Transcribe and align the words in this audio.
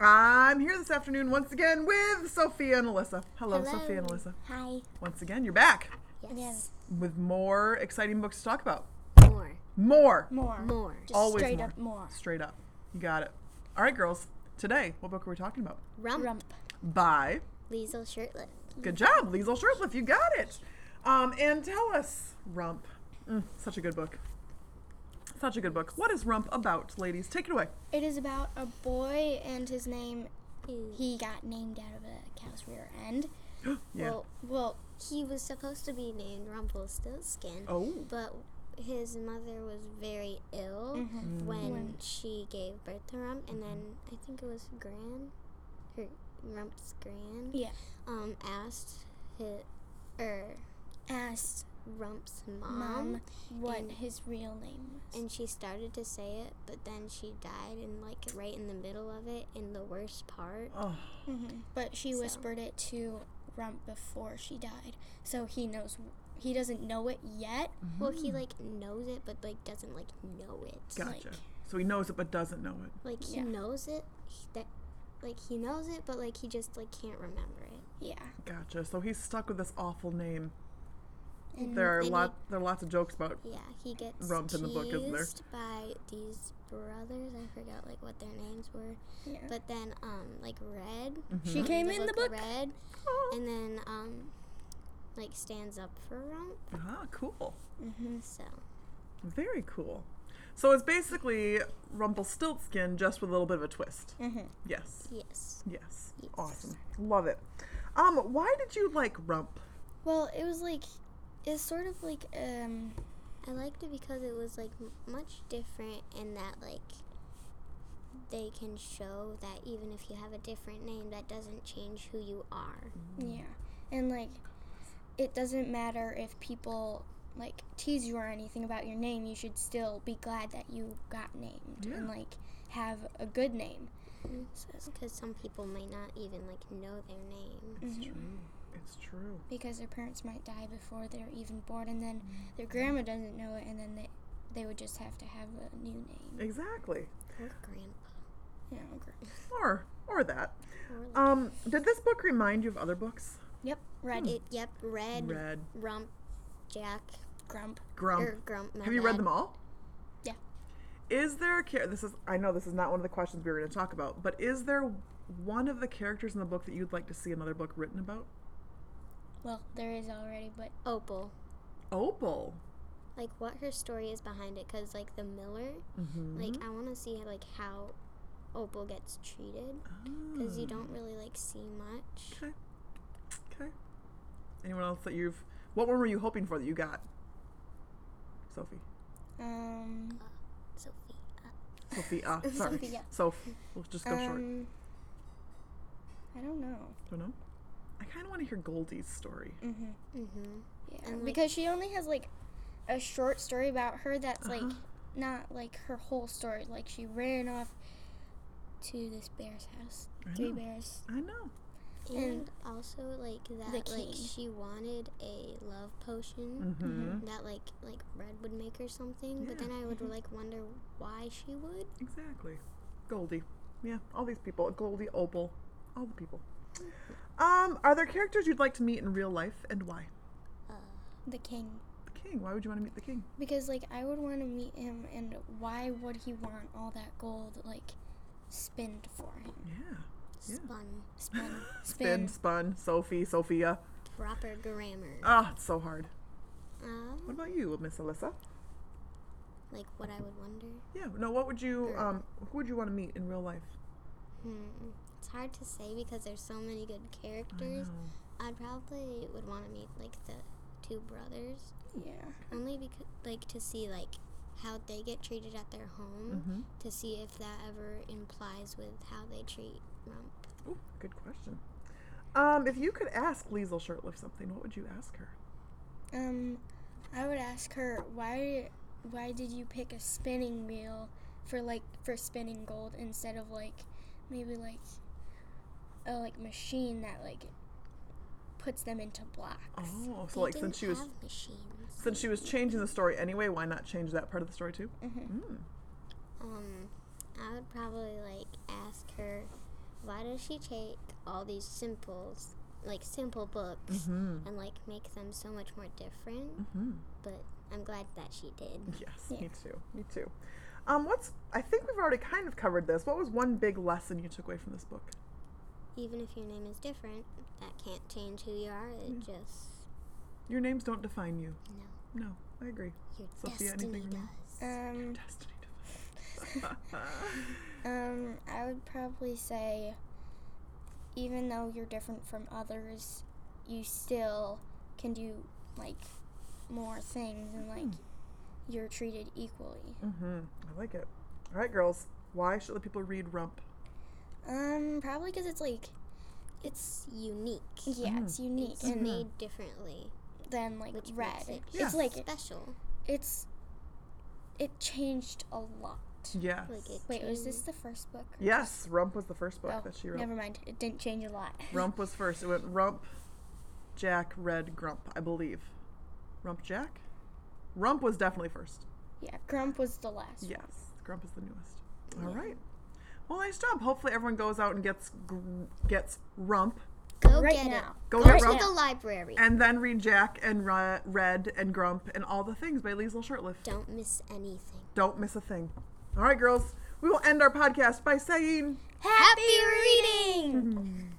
I'm 0.00 0.60
here 0.60 0.76
this 0.76 0.90
afternoon 0.90 1.30
once 1.30 1.52
again 1.52 1.86
with 1.86 2.30
Sophia 2.30 2.78
and 2.78 2.86
Alyssa. 2.88 3.22
Hello, 3.36 3.58
Hello. 3.62 3.64
Sophia 3.78 3.98
and 3.98 4.08
Alyssa. 4.08 4.34
Hi. 4.48 4.80
Once 5.00 5.22
again, 5.22 5.42
you're 5.42 5.54
back 5.54 5.90
Yes. 6.34 6.70
with 6.98 7.16
more 7.16 7.76
exciting 7.76 8.20
books 8.20 8.38
to 8.38 8.44
talk 8.44 8.60
about. 8.60 8.84
More. 9.22 9.52
More. 9.76 10.26
More. 10.30 10.58
More. 10.62 10.96
Just 11.02 11.14
Always 11.14 11.42
straight 11.42 11.58
more. 11.58 11.66
up 11.68 11.78
more. 11.78 12.08
Straight 12.14 12.42
up. 12.42 12.54
You 12.94 13.00
got 13.00 13.22
it. 13.22 13.30
All 13.76 13.84
right, 13.84 13.94
girls. 13.94 14.26
Today, 14.58 14.94
what 15.00 15.10
book 15.10 15.26
are 15.26 15.30
we 15.30 15.36
talking 15.36 15.62
about? 15.64 15.78
Rump. 15.98 16.22
Rump. 16.24 16.44
By. 16.82 17.40
Liesl 17.70 18.02
Shurtliff. 18.06 18.46
Good 18.82 18.96
job, 18.96 19.32
Liesl 19.32 19.58
Shurtliff. 19.58 19.94
You 19.94 20.02
got 20.02 20.30
it. 20.38 20.58
Um, 21.04 21.32
and 21.40 21.64
tell 21.64 21.90
us, 21.94 22.34
Rump. 22.54 22.86
Mm, 23.30 23.42
such 23.56 23.76
a 23.78 23.80
good 23.80 23.96
book. 23.96 24.18
Such 25.40 25.56
a 25.56 25.60
good 25.60 25.74
book. 25.74 25.92
What 25.96 26.10
is 26.10 26.24
Rump 26.24 26.48
about, 26.50 26.98
ladies? 26.98 27.28
Take 27.28 27.48
it 27.48 27.52
away. 27.52 27.66
It 27.92 28.02
is 28.02 28.16
about 28.16 28.50
a 28.56 28.66
boy 28.66 29.40
and 29.44 29.68
his 29.68 29.86
name. 29.86 30.26
He 30.96 31.16
got 31.18 31.44
named 31.44 31.78
out 31.78 31.96
of 31.96 32.04
a 32.04 32.40
cow's 32.40 32.64
rear 32.66 32.88
end. 33.06 33.28
yeah. 33.64 33.74
Well, 34.10 34.26
well, 34.48 34.76
He 35.10 35.24
was 35.24 35.42
supposed 35.42 35.84
to 35.84 35.92
be 35.92 36.12
named 36.12 36.48
Rumpelstiltskin, 36.48 37.66
oh. 37.68 37.92
but 38.08 38.34
his 38.82 39.16
mother 39.16 39.60
was 39.64 39.80
very 40.00 40.38
ill 40.52 40.96
mhm. 40.96 41.44
when 41.44 41.70
When- 41.70 41.94
she 42.00 42.46
gave 42.50 42.82
birth 42.84 43.06
to 43.08 43.18
Rump, 43.18 43.48
and 43.48 43.62
then 43.62 43.82
I 44.10 44.16
think 44.26 44.42
it 44.42 44.46
was 44.46 44.64
Gran, 44.80 45.30
her 45.96 46.04
Rump's 46.42 46.94
Gran, 47.02 47.50
yeah. 47.52 47.70
um, 48.08 48.36
asked 48.44 48.90
his, 49.38 49.60
er, 50.18 50.44
Asked 51.08 51.64
Rump's 51.96 52.42
mom, 52.60 52.78
mom 52.78 53.20
what 53.60 53.78
and- 53.78 53.92
his 53.92 54.20
real 54.26 54.54
name 54.60 54.90
was. 55.10 55.20
and 55.20 55.30
she 55.30 55.46
started 55.46 55.94
to 55.94 56.04
say 56.04 56.40
it, 56.40 56.52
but 56.66 56.84
then 56.84 57.08
she 57.08 57.32
died, 57.40 57.78
and 57.82 58.02
like 58.02 58.18
right 58.34 58.54
in 58.54 58.66
the 58.68 58.74
middle 58.74 59.10
of 59.10 59.26
it, 59.28 59.46
in 59.54 59.72
the 59.72 59.82
worst 59.84 60.26
part. 60.26 60.70
Oh. 60.76 60.96
hmm 61.26 61.60
But 61.74 61.96
she 61.96 62.12
So- 62.12 62.20
whispered 62.20 62.58
it 62.58 62.76
to 62.90 63.20
Rump 63.56 63.86
before 63.86 64.36
she 64.36 64.58
died, 64.58 64.96
so 65.24 65.46
he 65.46 65.66
knows. 65.66 65.96
He 66.38 66.52
doesn't 66.52 66.82
know 66.82 67.08
it 67.08 67.18
yet. 67.24 67.70
Well, 67.98 68.10
he 68.10 68.30
like 68.30 68.58
knows 68.60 69.08
it, 69.08 69.22
but 69.24 69.36
like 69.42 69.62
doesn't 69.64 69.94
like 69.94 70.08
know 70.22 70.64
it. 70.66 70.80
Gotcha. 70.94 71.10
like- 71.28 71.36
so 71.68 71.78
he 71.78 71.84
knows 71.84 72.10
it 72.10 72.16
but 72.16 72.30
doesn't 72.30 72.62
know 72.62 72.76
it. 72.84 72.90
Like 73.02 73.22
he 73.24 73.36
Yeah. 73.36 73.44
knows 73.44 73.88
it, 73.88 74.04
he, 74.28 74.44
that 74.52 74.66
like 75.22 75.40
he 75.40 75.56
knows 75.56 75.88
it, 75.88 76.02
but 76.04 76.18
like 76.18 76.36
he 76.36 76.48
just 76.48 76.76
like 76.76 76.90
can't 76.90 77.18
remember 77.18 77.62
it. 77.72 77.80
Yeah. 78.00 78.14
Gotcha. 78.44 78.84
So 78.84 79.00
he's 79.00 79.16
stuck 79.18 79.48
with 79.48 79.56
this 79.56 79.72
awful 79.78 80.10
name. 80.12 80.52
And 81.56 81.74
There 81.76 81.90
are 81.94 81.98
And 81.98 82.04
he- 82.06 82.10
lot. 82.12 82.34
There 82.50 82.58
are 82.58 82.62
lots 82.62 82.82
of 82.82 82.88
jokes 82.88 83.14
about. 83.14 83.38
Yeah, 83.44 83.56
he 83.82 83.94
gets 83.94 84.28
Rump 84.28 84.52
in 84.54 84.62
the 84.62 84.68
book, 84.68 84.86
isn't 84.88 85.12
there? 85.12 85.24
teased 85.24 85.42
by 85.50 85.94
these 86.10 86.52
brothers. 86.70 87.32
I 87.34 87.46
forgot 87.58 87.86
like 87.86 88.02
what 88.02 88.18
their 88.18 88.28
names 88.44 88.68
were, 88.74 88.96
yeah. 89.24 89.38
but 89.48 89.66
then 89.68 89.94
um 90.02 90.26
like 90.42 90.56
Red. 90.60 91.16
she 91.44 91.62
Mhm. 91.62 91.66
came 91.66 91.90
in 91.90 92.06
the 92.06 92.12
book. 92.12 92.30
Red, 92.30 92.72
Oh. 93.06 93.30
and 93.34 93.48
then 93.48 93.80
um 93.86 94.30
like 95.16 95.30
stands 95.32 95.78
up 95.78 95.90
for 96.08 96.18
Rump. 96.18 96.56
Ah, 96.74 97.06
cool. 97.10 97.54
hmm 97.80 98.18
So 98.20 98.44
Very 99.24 99.62
cool. 99.66 100.02
So 100.54 100.72
it's 100.72 100.82
basically 100.82 101.60
Rumpelstiltskin, 101.92 102.96
just 102.96 103.20
with 103.20 103.30
a 103.30 103.32
little 103.32 103.46
bit 103.46 103.56
of 103.58 103.62
a 103.62 103.68
twist. 103.68 104.14
hmm 104.18 104.40
Yes. 104.66 105.08
yes, 105.10 105.62
Yes. 105.70 106.12
Yes. 106.20 106.30
Awesome. 106.36 106.76
Love 106.98 107.26
it. 107.26 107.38
Um, 107.94 108.16
why 108.32 108.54
did 108.58 108.74
you 108.76 108.90
like 108.90 109.16
Rump? 109.26 109.58
Well, 110.04 110.28
it 110.36 110.44
was 110.44 110.60
like, 110.62 110.82
it's 111.46 111.62
sort 111.62 111.86
of 111.86 112.02
like 112.02 112.24
um. 112.36 112.92
I 113.48 113.52
liked 113.52 113.80
it 113.84 113.92
because 113.92 114.24
it 114.24 114.34
was 114.34 114.58
like 114.58 114.72
m- 114.80 114.90
much 115.06 115.40
different 115.48 116.02
in 116.20 116.34
that 116.34 116.54
like 116.60 116.80
they 118.30 118.50
can 118.58 118.76
show 118.76 119.36
that 119.40 119.60
even 119.64 119.92
if 119.92 120.10
you 120.10 120.16
have 120.16 120.32
a 120.32 120.38
different 120.38 120.84
name, 120.84 121.10
that 121.10 121.28
doesn't 121.28 121.64
change 121.64 122.08
who 122.10 122.18
you 122.18 122.44
are. 122.50 122.90
Yeah, 123.16 123.42
and 123.92 124.10
like, 124.10 124.30
it 125.16 125.32
doesn't 125.32 125.68
matter 125.70 126.12
if 126.18 126.38
people 126.40 127.04
like 127.38 127.62
tease 127.76 128.04
you 128.04 128.16
or 128.16 128.26
anything 128.26 128.64
about 128.64 128.84
your 128.84 128.96
name. 128.96 129.26
You 129.26 129.36
should 129.36 129.56
still 129.58 130.02
be 130.04 130.18
glad 130.20 130.50
that 130.50 130.64
you 130.68 130.96
got 131.08 131.32
named 131.36 131.86
and 131.94 132.08
like 132.08 132.34
have 132.70 132.98
a 133.20 133.26
good 133.26 133.54
name. 133.54 133.86
So, 134.54 134.90
Because 134.92 135.12
some 135.12 135.34
people 135.34 135.66
might 135.66 135.90
not 135.92 136.10
even 136.16 136.40
like 136.48 136.68
know 136.72 137.00
their 137.06 137.22
name. 137.30 137.78
It's 137.80 137.96
Mhm. 137.96 138.02
true. 138.02 138.14
It's 138.84 138.96
true. 138.96 139.40
because 139.50 139.78
their 139.78 139.86
parents 139.88 140.24
might 140.24 140.44
die 140.44 140.66
before 140.70 141.06
they're 141.10 141.28
even 141.36 141.60
born, 141.60 141.88
and 141.88 142.02
then 142.02 142.20
their 142.56 142.66
grandma 142.66 143.02
doesn't 143.02 143.36
know 143.36 143.54
it, 143.54 143.64
and 143.66 143.78
then 143.78 143.94
they 143.94 144.08
they 144.54 144.64
would 144.66 144.78
just 144.78 144.96
have 144.98 145.18
to 145.18 145.24
have 145.26 145.48
a 145.72 145.76
new 145.84 145.92
name. 145.92 146.38
Exactly. 146.40 147.06
Or 147.40 147.50
grandpa. 147.62 148.06
You 148.70 148.78
know, 148.78 148.98
gr- 148.98 149.54
Or 149.60 149.84
or 150.06 150.24
that. 150.24 150.52
Or 151.14 151.20
Um, 151.20 151.52
did 151.68 151.84
this 151.84 152.00
book 152.00 152.22
remind 152.22 152.64
you 152.64 152.70
of 152.70 152.76
other 152.76 152.94
books? 152.94 153.38
Yep, 153.62 153.78
red 154.02 154.26
it. 154.26 154.42
Yep, 154.50 154.70
red, 154.82 155.28
Red, 155.28 155.58
rump, 155.74 156.06
jack, 156.72 157.00
grump. 157.48 157.80
Grump. 157.96 158.22
or 158.28 158.38
grump. 158.46 158.74
Have 158.82 158.92
you 158.94 159.02
read 159.02 159.16
them 159.18 159.28
all? 159.28 159.56
Yeah. 160.24 160.32
Is 161.10 161.36
there 161.36 161.58
a 161.58 161.62
character? 161.64 161.90
This 161.90 162.02
is 162.04 162.14
I 162.26 162.36
know 162.36 162.52
this 162.52 162.66
is 162.66 162.74
not 162.74 162.90
one 162.90 163.00
of 163.00 163.02
the 163.02 163.08
questions 163.08 163.44
we 163.44 163.50
were 163.52 163.58
going 163.58 163.68
to 163.70 163.74
talk 163.74 163.92
about, 163.92 164.22
but 164.22 164.40
is 164.40 164.64
there 164.64 164.90
one 165.44 165.68
of 165.68 165.80
the 165.80 165.88
characters 165.88 166.34
in 166.34 166.40
the 166.40 166.46
book 166.46 166.64
that 166.66 166.74
you'd 166.74 166.92
like 166.92 167.06
to 167.08 167.14
see 167.14 167.32
another 167.32 167.52
book 167.54 167.72
written 167.76 167.98
about? 167.98 168.24
Well, 169.42 169.60
there 169.76 169.92
is 169.92 170.08
already, 170.08 170.50
but 170.56 170.70
Opal. 170.84 171.30
Opal. 171.92 172.52
Like 173.16 173.30
what 173.38 173.54
her 173.60 173.70
story 173.70 174.10
is 174.10 174.20
behind 174.20 174.58
it, 174.58 174.68
cause 174.68 174.94
like 174.94 175.14
the 175.16 175.24
Miller, 175.24 175.70
Mm-hmm. 175.98 176.40
like 176.42 176.62
I 176.62 176.68
want 176.70 176.88
to 176.88 176.96
see 176.96 177.16
like 177.26 177.44
how 177.56 177.90
Opal 178.54 178.84
gets 178.84 179.18
treated, 179.24 179.76
cause 180.38 180.58
you 180.58 180.66
don't 180.66 180.88
really 180.90 181.14
like 181.16 181.32
see 181.34 181.60
much. 181.78 182.32
Okay. 182.42 182.52
Okay. 183.60 183.70
Anyone 184.64 184.82
else 184.82 185.00
that 185.04 185.14
you've? 185.14 185.42
What 185.74 185.88
one 185.88 185.98
were 185.98 186.06
you 186.06 186.18
hoping 186.18 186.46
for 186.46 186.58
that 186.58 186.64
you 186.64 186.74
got? 186.74 187.00
Sophie. 188.54 188.78
um, 189.40 190.18
Sophie. 190.76 190.94
Uh, 191.44 191.94
Sophie. 191.94 192.22
Ah, 192.26 192.40
sorry. 192.52 192.72
Sophia. 192.72 193.00
Soph. 193.10 193.36
We'll 193.74 193.84
just 193.90 194.04
go 194.04 194.10
short. 194.18 194.30
um, 194.32 194.66
I 196.36 196.40
don't 196.40 196.60
know. 196.60 196.76
Don't 197.10 197.20
know. 197.20 197.32
I 198.00 198.04
kind 198.04 198.24
of 198.24 198.30
want 198.30 198.42
to 198.42 198.48
hear 198.48 198.58
Goldie's 198.58 199.06
story. 199.08 199.52
Mm-hmm. 199.64 200.18
mm-hmm. 200.20 200.58
Yeah, 200.92 200.98
And, 201.06 201.16
like- 201.16 201.24
because 201.24 201.50
she 201.52 201.66
only 201.68 201.88
has 201.90 202.06
like 202.06 202.28
a 202.88 202.98
short 203.00 203.40
story 203.40 203.68
about 203.68 203.96
her 203.98 204.18
that's 204.18 204.46
like 204.46 204.62
Uh-huh. 204.62 204.74
not 205.16 205.46
like 205.54 205.76
her 205.88 205.96
whole 205.96 206.28
story. 206.28 206.66
Like 206.70 206.88
she 206.88 207.06
ran 207.06 207.48
off 207.48 207.68
to 208.82 209.10
this 209.10 209.28
bear's 209.36 209.66
house. 209.82 210.08
I 210.28 210.34
Three 210.34 210.48
know. 210.50 210.54
bears. 210.54 211.00
I 211.08 211.20
know. 211.20 211.50
And, 212.10 212.18
And 212.18 212.50
also 212.64 213.02
like 213.20 213.42
that, 213.48 213.90
like 213.90 214.14
she 214.14 214.48
wanted 214.48 215.10
a 215.20 215.56
love 215.68 215.90
potion. 216.06 216.76
Mm-hmm. 216.80 217.26
that 217.26 217.44
like 217.44 217.62
like 217.82 217.98
red 218.16 218.40
would 218.42 218.52
make 218.52 218.78
or 218.80 218.88
something 218.88 219.44
but 219.44 219.58
then 219.58 219.70
i 219.72 219.84
would 219.84 220.00
like 220.08 220.30
wonder 220.30 220.58
why 220.98 221.28
she 221.30 221.54
would 221.56 221.86
Exactly. 222.00 222.58
Goldie. 223.08 223.42
Yeah, 223.82 223.98
all 224.14 224.24
these 224.24 224.38
people. 224.44 224.70
Goldie, 224.70 225.08
Opal, 225.14 225.50
all 225.96 226.06
the 226.06 226.14
people. 226.14 226.38
Um, 227.38 227.78
are 227.84 227.94
there 227.94 228.06
characters 228.06 228.46
you'd 228.46 228.58
like 228.58 228.74
to 228.74 228.82
meet 228.82 228.98
in 228.98 229.12
real 229.12 229.30
life 229.30 229.64
and 229.70 229.82
why? 229.82 230.06
uh 230.70 230.74
the 231.26 231.38
king. 231.38 231.70
The 232.06 232.18
king. 232.20 232.42
Why 232.42 232.54
would 232.54 232.64
you 232.64 232.70
want 232.70 232.80
to 232.80 232.84
meet 232.84 232.94
the 232.94 233.00
king? 233.02 233.22
Because 233.38 233.68
like 233.68 233.84
I 233.92 234.04
would 234.04 234.18
want 234.18 234.40
to 234.40 234.46
meet 234.46 234.74
him, 234.74 235.04
and 235.14 235.34
why 235.58 235.90
would 235.90 236.16
he 236.24 236.32
want 236.34 236.68
all 236.74 236.90
that 236.94 237.16
gold 237.18 237.58
like 237.64 237.92
spinned 238.48 239.06
for 239.16 239.32
him? 239.44 239.52
Yeah. 239.68 239.96
Yeah. 240.48 240.54
spun 240.56 240.86
Spun. 241.16 241.40
Spin, 241.82 241.82
spin. 241.82 242.28
spun, 242.28 242.76
Sophie, 242.76 243.24
Sophia. 243.24 243.78
proper 244.16 244.56
grammar 244.62 245.18
Ah, 245.24 245.52
it's 245.52 245.64
so 245.64 245.78
hard. 245.78 246.06
What 246.80 246.88
um 246.88 247.30
about 247.30 247.54
you, 247.54 247.76
Miss 247.80 247.98
Alyssa? 247.98 248.32
like 249.72 249.86
what 249.98 250.08
i 250.08 250.16
would 250.22 250.32
wonder 250.38 250.66
Yeah. 250.94 251.06
No. 251.18 251.30
What 251.32 251.46
would 251.48 251.60
you? 251.60 251.92
Um, 251.98 252.22
who 252.50 252.58
would 252.58 252.68
you 252.68 252.76
want 252.76 252.88
to 252.88 252.94
meet 252.94 253.10
in 253.16 253.28
real 253.28 253.42
life? 253.42 253.66
hmm 254.42 254.88
it's 255.26 255.34
hard 255.34 255.52
to 255.54 255.64
say 255.64 255.84
because 255.96 256.24
there's 256.24 256.40
so 256.40 256.54
many 256.54 256.86
good 256.86 257.00
characters 257.22 257.86
i'd 258.40 258.56
probably 258.58 259.26
would 259.34 259.46
want 259.48 259.64
to 259.66 259.70
meet 259.72 259.88
like 260.00 260.12
the 260.26 260.34
two 260.86 261.00
brothers 261.08 261.72
Yeah. 262.04 262.12
only 262.52 262.76
because 262.76 263.06
like 263.24 263.46
to 263.48 263.60
see 263.60 263.88
like 263.88 264.14
how 264.62 264.80
they 264.86 265.02
get 265.02 265.22
treated 265.22 265.54
at 265.54 265.70
their 265.70 265.88
home 265.96 266.42
Mm-hmm. 266.46 266.60
to 266.80 266.90
see 266.90 267.14
if 267.14 267.36
that 267.38 267.58
ever 267.68 267.98
implies 268.08 268.76
with 268.78 268.94
how 269.10 269.22
they 269.34 269.42
treat 269.42 269.80
rump 270.06 270.46
Ooh, 270.68 270.76
good 271.00 271.14
question. 271.22 271.58
Um, 272.34 272.66
if 272.66 272.76
you 272.76 272.92
could 272.92 273.08
ask 273.08 273.48
Liesl 273.50 273.80
Shurtliff 273.80 274.16
something, 274.18 274.52
what 274.52 274.62
would 274.62 274.76
you 274.76 274.84
ask 274.98 275.16
her? 275.16 275.28
Um, 276.12 276.58
I 277.16 277.26
would 277.26 277.38
ask 277.38 277.72
her 277.74 278.04
why. 278.14 278.68
Why 279.12 279.30
did 279.32 279.50
you 279.52 279.64
pick 279.64 279.92
a 279.92 280.00
spinning 280.00 280.66
wheel 280.66 281.08
for 281.46 281.62
like 281.62 281.82
for 282.02 282.16
spinning 282.16 282.64
gold 282.66 282.92
instead 282.98 283.36
of 283.36 283.50
like 283.52 283.72
maybe 284.28 284.56
like 284.56 284.80
a 286.06 286.12
like 286.14 286.38
machine 286.40 287.02
that 287.02 287.20
like 287.24 287.40
puts 288.58 288.82
them 288.82 289.00
into 289.00 289.22
blocks? 289.36 289.58
Oh, 289.78 290.26
so 290.28 290.40
They 290.40 290.40
like 290.42 290.52
since 290.54 290.78
she 290.78 290.86
was 290.86 291.00
machines 291.22 291.58
since 292.02 292.20
she 292.20 292.28
was 292.28 292.40
changing 292.42 292.78
the 292.80 292.86
story 292.88 293.16
anyway, 293.18 293.48
why 293.48 293.64
not 293.64 293.84
change 293.84 294.12
that 294.12 294.30
part 294.30 294.42
of 294.42 294.48
the 294.48 294.54
story 294.54 294.72
too? 294.72 294.88
Mm-hmm. 295.04 295.38
Mm. 295.38 295.58
Um, 296.40 296.64
I 297.40 297.54
would 297.54 297.68
probably 297.72 298.14
like 298.24 298.46
ask 298.86 299.04
her 299.16 299.42
why 300.04 300.22
does 300.22 300.40
she 300.42 300.58
take 300.58 300.98
all 301.26 301.44
these 301.44 301.64
simples, 301.64 302.54
like 302.84 303.00
simple 303.02 303.46
books, 303.46 303.92
Mm-hmm. 304.08 304.46
and 304.46 304.56
like 304.56 304.74
make 304.86 305.12
them 305.14 305.32
so 305.32 305.48
much 305.48 305.68
more 305.76 305.86
different? 305.96 306.60
Mm-hmm. 306.76 306.90
But 307.24 307.42
I'm 307.72 307.82
glad 307.82 308.06
that 308.14 308.28
she 308.30 308.52
did. 308.56 308.80
Yes, 309.00 309.10
Yeah. 309.30 309.40
me 309.40 309.50
too. 309.62 309.76
Me 309.94 310.04
too. 310.14 310.30
Um, 310.86 311.06
what's 311.06 311.32
I 311.52 311.60
think 311.62 311.88
we've 311.88 311.98
already 311.98 312.18
kind 312.18 312.46
of 312.46 312.54
covered 312.54 312.86
this. 312.86 313.04
What 313.04 313.18
was 313.18 313.28
one 313.28 313.56
big 313.56 313.78
lesson 313.78 314.20
you 314.22 314.28
took 314.28 314.46
away 314.46 314.58
from 314.58 314.72
this 314.72 314.84
book? 314.84 315.02
Even 315.96 316.20
if 316.20 316.28
your 316.36 316.44
name 316.46 316.66
is 316.70 316.76
different, 316.78 317.24
that 317.60 317.70
can't 317.84 318.06
change 318.08 318.42
who 318.42 318.52
you 318.52 318.70
are. 318.70 318.88
It 319.06 319.20
just 319.20 319.68
Your 320.48 320.60
names 320.60 320.82
don't 320.84 321.02
define 321.02 321.38
you. 321.40 321.54
no. 322.14 322.22
No, 322.22 322.26
I 322.62 322.68
agree. 322.68 322.92
Your 323.18 323.28
Sophia, 323.42 323.70
destiny 323.72 324.00
from 324.00 324.10
you? 324.12 324.18
does. 324.60 324.62
Um, 324.62 325.12
Destiny 325.14 325.52
um, 327.84 328.34
I 328.50 328.66
would 328.66 328.84
probably 328.86 329.36
say, 329.36 329.94
even 331.14 331.48
though 331.48 331.70
you're 331.74 331.84
different 331.86 332.24
from 332.26 332.46
others, 332.50 333.22
you 333.68 333.84
still 333.84 334.58
can 334.98 335.12
do 335.12 335.32
like 335.76 335.96
more 336.70 337.00
things 337.00 337.48
and 337.54 337.68
like 337.68 337.84
you're 338.68 338.88
treated 338.88 339.28
equally. 339.36 339.94
mm-hmm. 340.04 340.38
I 340.74 340.78
like 340.80 340.94
it. 340.94 341.06
All 341.54 341.60
right, 341.60 341.72
girls. 341.72 342.06
Why 342.32 342.58
should 342.58 342.74
the 342.74 342.80
people 342.80 343.02
read 343.02 343.32
Rump? 343.32 343.60
Um, 344.48 345.00
probably 345.02 345.30
because 345.30 345.46
it's 345.46 345.60
like, 345.60 345.86
It's 346.62 347.06
unique. 347.12 347.60
yeah, 347.84 348.18
it's 348.22 348.38
unique 348.40 348.72
It's 348.72 348.84
and 348.84 349.02
made 349.02 349.36
differently, 349.38 350.10
than 350.50 350.78
like 350.78 350.94
which 350.94 351.10
red. 351.14 351.32
makes 351.48 351.48
it 351.48 351.62
Yeah. 351.72 351.86
It's 351.86 351.94
like 351.94 352.12
special. 352.14 352.74
it's 353.06 353.46
it 354.58 354.78
changed 354.80 355.44
a 355.52 355.58
lot. 355.58 355.98
Yes. 356.38 356.68
Like 356.68 357.00
Wait, 357.08 357.22
was 357.28 357.44
this 357.44 357.60
the 357.60 357.72
first 357.72 358.10
book? 358.12 358.26
yes, 358.40 358.88
Rump 358.90 359.14
was 359.14 359.26
the 359.26 359.34
first 359.34 359.60
book 359.62 359.72
Oh, 359.74 359.80
that 359.84 359.94
she 359.94 360.08
wrote. 360.08 360.18
never 360.18 360.34
mind. 360.34 360.58
It 360.66 360.78
didn't 360.78 360.98
change 360.98 361.24
a 361.24 361.28
lot. 361.30 361.52
Rump 361.72 361.98
was 361.98 362.14
first. 362.14 362.42
It 362.42 362.46
went 362.48 362.64
Rump, 362.64 363.02
Jack, 363.96 364.32
Red, 364.36 364.74
Grump, 364.74 365.00
I 365.14 365.20
believe. 365.20 365.60
Rump 366.42 366.62
Jack? 366.62 367.00
Rump 367.76 368.02
was 368.02 368.16
definitely 368.16 368.48
first. 368.48 368.86
yeah, 369.20 369.36
Grump 369.46 369.78
was 369.78 369.98
the 369.98 370.10
last. 370.10 370.42
one. 370.42 370.50
Yes, 370.52 370.92
Grump 371.04 371.24
is 371.24 371.30
the 371.32 371.42
newest. 371.42 372.24
All 372.24 372.32
right. 372.34 372.56
Well, 373.28 373.38
nice 373.40 373.58
job. 373.58 373.80
Hopefully, 373.80 374.12
everyone 374.12 374.36
goes 374.36 374.58
out 374.60 374.74
and 374.74 374.82
gets 374.84 375.10
gr- 375.26 375.36
gets 375.88 376.18
Rump, 376.36 376.78
Go 377.20 377.40
right 377.42 377.54
get 377.54 377.66
now. 377.66 377.76
it. 377.78 378.10
Go 378.10 378.18
Go 378.18 378.24
get 378.24 378.38
to 378.40 378.44
Rump. 378.46 378.60
the 378.60 378.70
library. 378.70 379.34
and 379.38 379.60
then 379.60 379.78
read 379.80 379.98
Jack 380.00 380.38
and 380.42 380.64
Ra- 380.64 381.00
Red 381.04 381.52
and 381.56 381.72
Grump 381.74 382.10
and 382.14 382.24
all 382.24 382.44
the 382.44 382.54
things 382.54 382.82
by 382.82 382.92
Liesl 382.92 383.24
Shurtliff. 383.26 383.56
Don't 383.64 383.88
miss 383.88 384.22
anything. 384.30 384.80
Don't 384.94 385.18
miss 385.18 385.34
a 385.34 385.40
thing. 385.40 385.70
All 386.16 386.22
right, 386.24 386.38
girls. 386.38 386.74
We 387.00 387.08
will 387.10 387.20
end 387.24 387.42
our 387.42 387.50
podcast 387.50 388.04
by 388.04 388.16
saying. 388.16 388.78
Happy 389.00 389.42
reading! 390.32 391.02